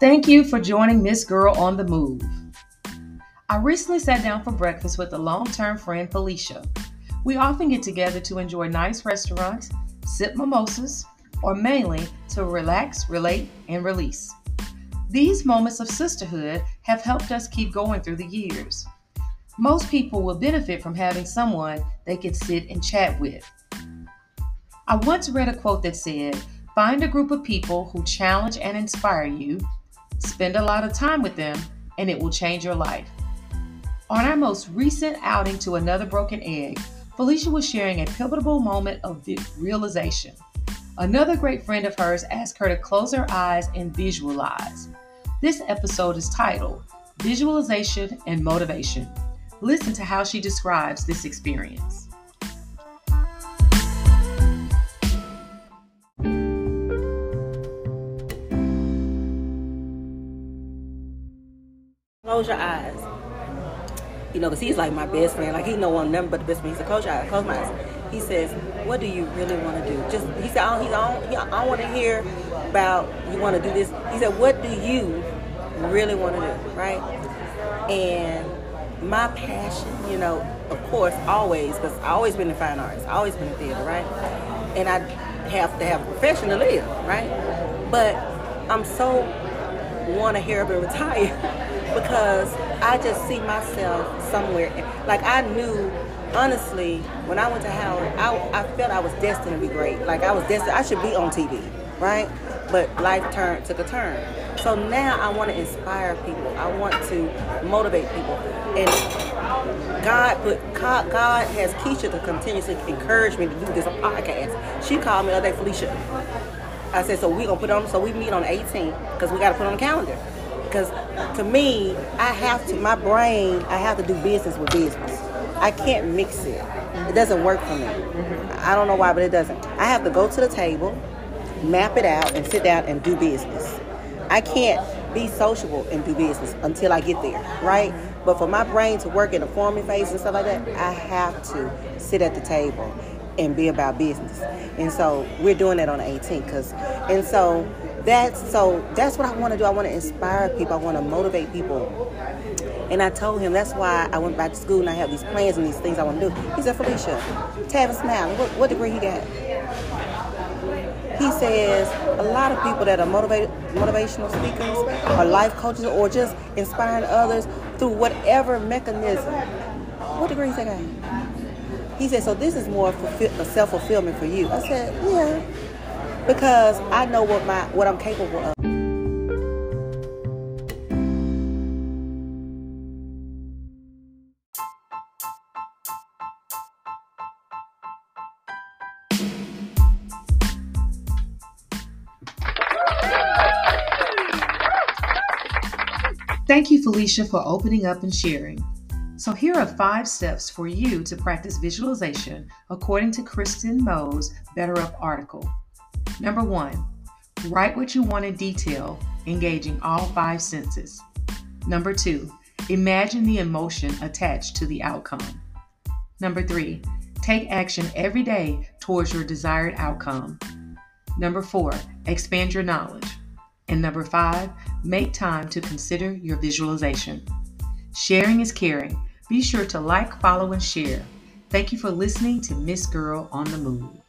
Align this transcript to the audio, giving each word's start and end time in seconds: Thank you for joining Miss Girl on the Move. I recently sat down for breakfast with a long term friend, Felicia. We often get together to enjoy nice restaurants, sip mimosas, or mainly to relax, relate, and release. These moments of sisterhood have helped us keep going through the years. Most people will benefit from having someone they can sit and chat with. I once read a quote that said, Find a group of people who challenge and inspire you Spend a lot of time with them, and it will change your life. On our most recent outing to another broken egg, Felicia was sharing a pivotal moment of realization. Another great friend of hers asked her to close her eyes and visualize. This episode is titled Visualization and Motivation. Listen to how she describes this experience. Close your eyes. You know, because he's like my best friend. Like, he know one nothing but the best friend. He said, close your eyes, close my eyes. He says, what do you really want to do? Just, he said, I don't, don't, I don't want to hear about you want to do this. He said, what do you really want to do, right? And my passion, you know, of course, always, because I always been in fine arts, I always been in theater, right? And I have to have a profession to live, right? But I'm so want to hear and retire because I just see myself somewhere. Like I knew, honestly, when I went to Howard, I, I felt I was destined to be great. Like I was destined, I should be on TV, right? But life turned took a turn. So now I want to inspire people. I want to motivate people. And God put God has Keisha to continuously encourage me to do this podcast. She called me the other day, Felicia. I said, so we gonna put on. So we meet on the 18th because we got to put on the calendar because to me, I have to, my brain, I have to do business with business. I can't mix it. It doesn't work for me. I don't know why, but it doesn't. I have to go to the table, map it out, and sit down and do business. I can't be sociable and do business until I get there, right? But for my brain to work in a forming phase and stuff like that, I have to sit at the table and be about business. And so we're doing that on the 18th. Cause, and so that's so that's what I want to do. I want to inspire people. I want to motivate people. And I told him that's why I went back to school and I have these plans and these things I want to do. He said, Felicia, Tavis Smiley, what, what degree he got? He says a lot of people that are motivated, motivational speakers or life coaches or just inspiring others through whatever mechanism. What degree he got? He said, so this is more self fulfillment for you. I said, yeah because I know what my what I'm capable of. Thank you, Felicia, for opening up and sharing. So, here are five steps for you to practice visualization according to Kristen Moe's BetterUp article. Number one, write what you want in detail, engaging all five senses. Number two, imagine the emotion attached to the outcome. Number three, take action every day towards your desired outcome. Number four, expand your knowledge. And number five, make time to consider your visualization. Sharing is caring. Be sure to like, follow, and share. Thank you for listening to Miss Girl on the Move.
Thank 0.00 0.26
you 0.26 0.44
for 0.44 0.58
joining 0.58 1.02
Miss 1.02 1.24
Girl 1.24 1.54
on 1.58 1.76
the 1.76 1.84
Move. 1.84 2.22
I 3.50 3.58
recently 3.58 3.98
sat 3.98 4.22
down 4.22 4.42
for 4.42 4.50
breakfast 4.50 4.96
with 4.96 5.12
a 5.12 5.18
long 5.18 5.44
term 5.44 5.76
friend, 5.76 6.10
Felicia. 6.10 6.64
We 7.22 7.36
often 7.36 7.68
get 7.68 7.82
together 7.82 8.18
to 8.18 8.38
enjoy 8.38 8.68
nice 8.68 9.04
restaurants, 9.04 9.68
sip 10.06 10.36
mimosas, 10.36 11.04
or 11.42 11.54
mainly 11.54 12.08
to 12.30 12.46
relax, 12.46 13.10
relate, 13.10 13.50
and 13.68 13.84
release. 13.84 14.32
These 15.10 15.44
moments 15.44 15.80
of 15.80 15.88
sisterhood 15.88 16.62
have 16.80 17.02
helped 17.02 17.30
us 17.30 17.46
keep 17.46 17.70
going 17.70 18.00
through 18.00 18.16
the 18.16 18.24
years. 18.24 18.86
Most 19.58 19.90
people 19.90 20.22
will 20.22 20.34
benefit 20.34 20.82
from 20.82 20.94
having 20.94 21.26
someone 21.26 21.84
they 22.06 22.16
can 22.16 22.32
sit 22.32 22.70
and 22.70 22.82
chat 22.82 23.20
with. 23.20 23.44
I 24.88 24.96
once 24.96 25.28
read 25.28 25.50
a 25.50 25.56
quote 25.58 25.82
that 25.82 25.94
said, 25.94 26.42
Find 26.74 27.04
a 27.04 27.08
group 27.08 27.30
of 27.30 27.44
people 27.44 27.90
who 27.90 28.02
challenge 28.04 28.56
and 28.56 28.78
inspire 28.78 29.26
you 29.26 29.60
Spend 30.40 30.56
a 30.56 30.64
lot 30.64 30.84
of 30.84 30.94
time 30.94 31.20
with 31.20 31.36
them, 31.36 31.54
and 31.98 32.08
it 32.08 32.18
will 32.18 32.30
change 32.30 32.64
your 32.64 32.74
life. 32.74 33.10
On 34.08 34.24
our 34.24 34.38
most 34.38 34.70
recent 34.70 35.18
outing 35.20 35.58
to 35.58 35.74
another 35.74 36.06
broken 36.06 36.40
egg, 36.42 36.78
Felicia 37.14 37.50
was 37.50 37.68
sharing 37.68 38.00
a 38.00 38.06
pivotal 38.06 38.58
moment 38.58 39.00
of 39.04 39.22
realization. 39.58 40.34
Another 40.96 41.36
great 41.36 41.62
friend 41.62 41.84
of 41.84 41.94
hers 41.98 42.24
asked 42.30 42.56
her 42.56 42.68
to 42.68 42.78
close 42.78 43.12
her 43.12 43.26
eyes 43.28 43.68
and 43.74 43.94
visualize. 43.94 44.88
This 45.42 45.60
episode 45.68 46.16
is 46.16 46.30
titled 46.30 46.84
Visualization 47.20 48.16
and 48.26 48.42
Motivation. 48.42 49.06
Listen 49.60 49.92
to 49.92 50.04
how 50.04 50.24
she 50.24 50.40
describes 50.40 51.04
this 51.04 51.26
experience. 51.26 52.08
Close 62.42 62.48
your 62.48 62.66
eyes. 62.66 62.96
You 64.32 64.40
know, 64.40 64.48
because 64.48 64.60
he's 64.60 64.76
like 64.76 64.92
my 64.92 65.06
best 65.06 65.36
friend. 65.36 65.52
Like, 65.52 65.66
he 65.66 65.76
know 65.76 65.90
one 65.90 66.10
nothing 66.12 66.30
but 66.30 66.40
the 66.40 66.46
best 66.46 66.60
friend. 66.60 66.74
He 66.74 66.78
said, 66.78 66.86
close 66.86 67.04
your 67.04 67.14
eyes, 67.14 67.28
close 67.28 67.44
my 67.44 67.58
eyes. 67.58 67.86
He 68.10 68.20
says, 68.20 68.52
what 68.86 69.00
do 69.00 69.06
you 69.06 69.24
really 69.26 69.56
want 69.58 69.84
to 69.84 69.90
do? 69.90 69.96
Just, 70.10 70.26
he 70.42 70.48
said, 70.48 70.58
I 70.58 70.78
don't, 70.78 71.30
don't, 71.30 71.52
I 71.52 71.60
don't 71.60 71.68
want 71.68 71.80
to 71.80 71.88
hear 71.88 72.20
about 72.70 73.08
you 73.30 73.38
want 73.38 73.56
to 73.56 73.62
do 73.62 73.72
this. 73.74 73.88
He 74.12 74.18
said, 74.18 74.38
what 74.38 74.62
do 74.62 74.68
you 74.68 75.22
really 75.88 76.14
want 76.14 76.34
to 76.36 76.40
do, 76.40 76.70
right? 76.70 77.00
And 77.90 78.46
my 79.02 79.28
passion, 79.28 80.10
you 80.10 80.18
know, 80.18 80.40
of 80.70 80.82
course, 80.84 81.14
always, 81.26 81.74
because 81.74 81.96
I 81.98 82.10
always 82.10 82.36
been 82.36 82.48
in 82.48 82.56
fine 82.56 82.78
arts, 82.78 83.04
I 83.04 83.12
always 83.12 83.34
been 83.34 83.48
in 83.48 83.54
theater, 83.54 83.84
right? 83.84 84.04
And 84.76 84.88
I 84.88 84.98
have 85.50 85.78
to 85.78 85.84
have 85.84 86.00
a 86.00 86.04
profession 86.04 86.48
to 86.48 86.56
live, 86.56 86.86
right? 87.06 87.28
But 87.90 88.14
I'm 88.70 88.84
so 88.84 89.22
want 90.16 90.36
to 90.36 90.42
hear 90.42 90.62
and 90.62 90.82
retire 90.82 91.34
because 91.94 92.52
I 92.82 92.98
just 93.02 93.26
see 93.26 93.40
myself 93.40 94.30
somewhere. 94.30 94.70
Like 95.06 95.22
I 95.22 95.42
knew, 95.42 95.90
honestly, 96.34 96.98
when 97.26 97.38
I 97.38 97.50
went 97.50 97.62
to 97.62 97.70
Howard, 97.70 98.12
I, 98.18 98.36
I 98.60 98.76
felt 98.76 98.90
I 98.90 99.00
was 99.00 99.12
destined 99.14 99.60
to 99.60 99.66
be 99.66 99.72
great. 99.72 100.00
Like 100.06 100.22
I 100.22 100.32
was 100.32 100.46
destined, 100.48 100.72
I 100.72 100.82
should 100.82 101.02
be 101.02 101.14
on 101.14 101.30
TV, 101.30 101.60
right? 102.00 102.28
But 102.70 102.94
life 103.02 103.32
turned 103.32 103.64
took 103.64 103.78
a 103.78 103.84
turn. 103.84 104.22
So 104.58 104.74
now 104.74 105.18
I 105.18 105.34
want 105.34 105.50
to 105.50 105.58
inspire 105.58 106.14
people. 106.16 106.48
I 106.58 106.70
want 106.76 106.94
to 107.08 107.64
motivate 107.64 108.08
people. 108.14 108.34
And 108.76 110.04
God 110.04 110.36
put 110.42 110.74
God 110.74 111.46
has 111.48 111.72
Keisha 111.74 112.10
to 112.10 112.18
continuously 112.20 112.74
encourage 112.86 113.38
me 113.38 113.46
to 113.46 113.54
do 113.54 113.66
this 113.72 113.86
podcast. 113.86 114.86
She 114.86 114.98
called 114.98 115.26
me 115.26 115.32
the 115.32 115.38
other 115.38 115.50
day, 115.50 115.56
Felicia. 115.56 115.90
I 116.92 117.02
said, 117.02 117.18
so 117.20 117.28
we 117.28 117.46
gonna 117.46 117.60
put 117.60 117.70
on. 117.70 117.86
So 117.88 118.00
we 118.00 118.12
meet 118.12 118.32
on 118.32 118.42
the 118.42 118.48
18th 118.48 119.14
because 119.14 119.30
we 119.30 119.38
got 119.38 119.50
to 119.50 119.54
put 119.56 119.66
on 119.66 119.74
the 119.74 119.78
calendar 119.78 120.18
because 120.70 120.88
to 121.36 121.42
me, 121.42 121.96
I 122.18 122.32
have 122.32 122.64
to, 122.68 122.76
my 122.76 122.94
brain, 122.94 123.62
I 123.64 123.76
have 123.76 123.96
to 123.98 124.06
do 124.06 124.14
business 124.22 124.56
with 124.56 124.70
business. 124.70 125.20
I 125.56 125.72
can't 125.72 126.14
mix 126.14 126.44
it. 126.44 126.64
It 127.08 127.14
doesn't 127.14 127.42
work 127.42 127.60
for 127.60 127.74
me. 127.74 127.86
I 127.86 128.76
don't 128.76 128.86
know 128.86 128.94
why, 128.94 129.12
but 129.12 129.22
it 129.24 129.32
doesn't. 129.32 129.66
I 129.78 129.84
have 129.84 130.04
to 130.04 130.10
go 130.10 130.30
to 130.30 130.40
the 130.40 130.48
table, 130.48 130.96
map 131.64 131.96
it 131.96 132.04
out, 132.04 132.34
and 132.36 132.46
sit 132.46 132.62
down 132.62 132.84
and 132.84 133.02
do 133.02 133.16
business. 133.16 133.78
I 134.30 134.40
can't 134.40 134.80
be 135.12 135.26
sociable 135.26 135.86
and 135.90 136.04
do 136.04 136.14
business 136.14 136.54
until 136.62 136.92
I 136.92 137.00
get 137.00 137.20
there, 137.20 137.42
right? 137.62 137.92
But 138.24 138.38
for 138.38 138.46
my 138.46 138.62
brain 138.62 138.98
to 139.00 139.08
work 139.08 139.32
in 139.32 139.42
a 139.42 139.46
forming 139.48 139.84
phase 139.86 140.12
and 140.12 140.20
stuff 140.20 140.34
like 140.34 140.44
that, 140.44 140.68
I 140.76 140.92
have 140.92 141.42
to 141.52 142.00
sit 142.00 142.22
at 142.22 142.36
the 142.36 142.40
table 142.40 142.94
and 143.40 143.56
be 143.56 143.68
about 143.68 143.98
business. 143.98 144.40
And 144.78 144.92
so 144.92 145.26
we're 145.40 145.54
doing 145.54 145.78
that 145.78 145.88
on 145.88 145.98
the 145.98 146.04
18th. 146.04 146.50
Cause, 146.50 146.72
and 147.10 147.24
so 147.24 147.68
that's 148.04 148.50
so 148.50 148.84
that's 148.94 149.18
what 149.18 149.28
I 149.28 149.36
want 149.36 149.52
to 149.52 149.58
do. 149.58 149.64
I 149.64 149.70
want 149.70 149.88
to 149.88 149.94
inspire 149.94 150.48
people. 150.50 150.74
I 150.74 150.76
want 150.76 150.96
to 150.96 151.02
motivate 151.02 151.52
people. 151.52 152.12
And 152.90 153.02
I 153.02 153.10
told 153.10 153.40
him 153.40 153.52
that's 153.52 153.72
why 153.72 154.08
I 154.12 154.18
went 154.18 154.36
back 154.36 154.50
to 154.50 154.56
school 154.56 154.80
and 154.80 154.90
I 154.90 154.94
have 154.94 155.10
these 155.10 155.22
plans 155.22 155.56
and 155.56 155.66
these 155.66 155.78
things 155.78 155.98
I 155.98 156.02
want 156.02 156.20
to 156.20 156.28
do. 156.28 156.34
He 156.56 156.62
said, 156.62 156.74
Felicia, 156.76 157.20
Tavis 157.68 158.00
Smiley, 158.00 158.34
what, 158.34 158.48
what 158.56 158.70
degree 158.70 158.90
he 158.90 158.98
got? 158.98 159.22
He 161.20 161.30
says 161.32 161.88
a 162.18 162.22
lot 162.22 162.50
of 162.50 162.62
people 162.64 162.84
that 162.86 162.98
are 162.98 163.06
motivated, 163.06 163.50
motivational 163.74 164.30
speakers 164.30 164.76
or 165.18 165.24
life 165.24 165.54
coaches 165.56 165.84
or 165.84 166.08
just 166.08 166.34
inspiring 166.56 167.04
others 167.04 167.46
through 167.78 167.90
whatever 167.90 168.58
mechanism. 168.58 169.32
What 170.18 170.28
degree 170.28 170.48
he 170.48 170.64
got? 170.64 171.29
He 172.00 172.08
said, 172.08 172.24
so 172.24 172.34
this 172.34 172.56
is 172.56 172.66
more 172.66 172.92
self 173.44 173.70
fulfillment 173.70 174.18
for 174.18 174.24
you. 174.24 174.48
I 174.48 174.58
said, 174.60 175.04
yeah 175.04 175.60
because 176.26 176.78
I 176.92 177.06
know 177.06 177.22
what 177.22 177.44
my 177.46 177.62
what 177.74 177.86
I'm 177.88 177.98
capable 177.98 178.38
of. 178.38 178.54
Thank 196.46 196.70
you, 196.70 196.82
Felicia, 196.82 197.24
for 197.26 197.42
opening 197.44 197.86
up 197.86 198.02
and 198.02 198.12
sharing. 198.12 198.58
So, 199.20 199.32
here 199.32 199.52
are 199.52 199.66
five 199.66 200.08
steps 200.08 200.48
for 200.48 200.66
you 200.66 201.04
to 201.04 201.14
practice 201.14 201.58
visualization 201.58 202.48
according 202.70 203.10
to 203.10 203.22
Kristen 203.22 203.84
Moe's 203.84 204.32
BetterUp 204.56 204.94
article. 204.98 205.46
Number 206.20 206.42
one, 206.42 206.86
write 207.48 207.76
what 207.76 207.94
you 207.94 208.02
want 208.02 208.24
in 208.24 208.34
detail, 208.34 208.98
engaging 209.26 209.78
all 209.82 210.06
five 210.06 210.40
senses. 210.40 211.02
Number 211.66 211.92
two, 211.92 212.32
imagine 212.70 213.24
the 213.24 213.40
emotion 213.40 213.92
attached 214.00 214.56
to 214.56 214.64
the 214.64 214.82
outcome. 214.82 215.42
Number 216.22 216.42
three, 216.42 216.80
take 217.20 217.50
action 217.50 217.84
every 217.94 218.22
day 218.22 218.70
towards 218.80 219.12
your 219.12 219.22
desired 219.22 219.74
outcome. 219.76 220.38
Number 221.18 221.42
four, 221.42 221.72
expand 222.06 222.54
your 222.54 222.62
knowledge. 222.62 223.08
And 223.68 223.82
number 223.82 224.02
five, 224.02 224.48
make 224.82 225.12
time 225.12 225.46
to 225.50 225.60
consider 225.60 226.10
your 226.10 226.38
visualization. 226.38 227.22
Sharing 227.94 228.40
is 228.40 228.50
caring. 228.50 228.98
Be 229.30 229.40
sure 229.40 229.64
to 229.66 229.78
like, 229.78 230.20
follow, 230.20 230.52
and 230.52 230.60
share. 230.60 231.04
Thank 231.50 231.70
you 231.70 231.78
for 231.78 231.88
listening 231.88 232.40
to 232.42 232.54
Miss 232.56 232.84
Girl 232.84 233.28
on 233.30 233.44
the 233.44 233.58
Move. 233.58 233.99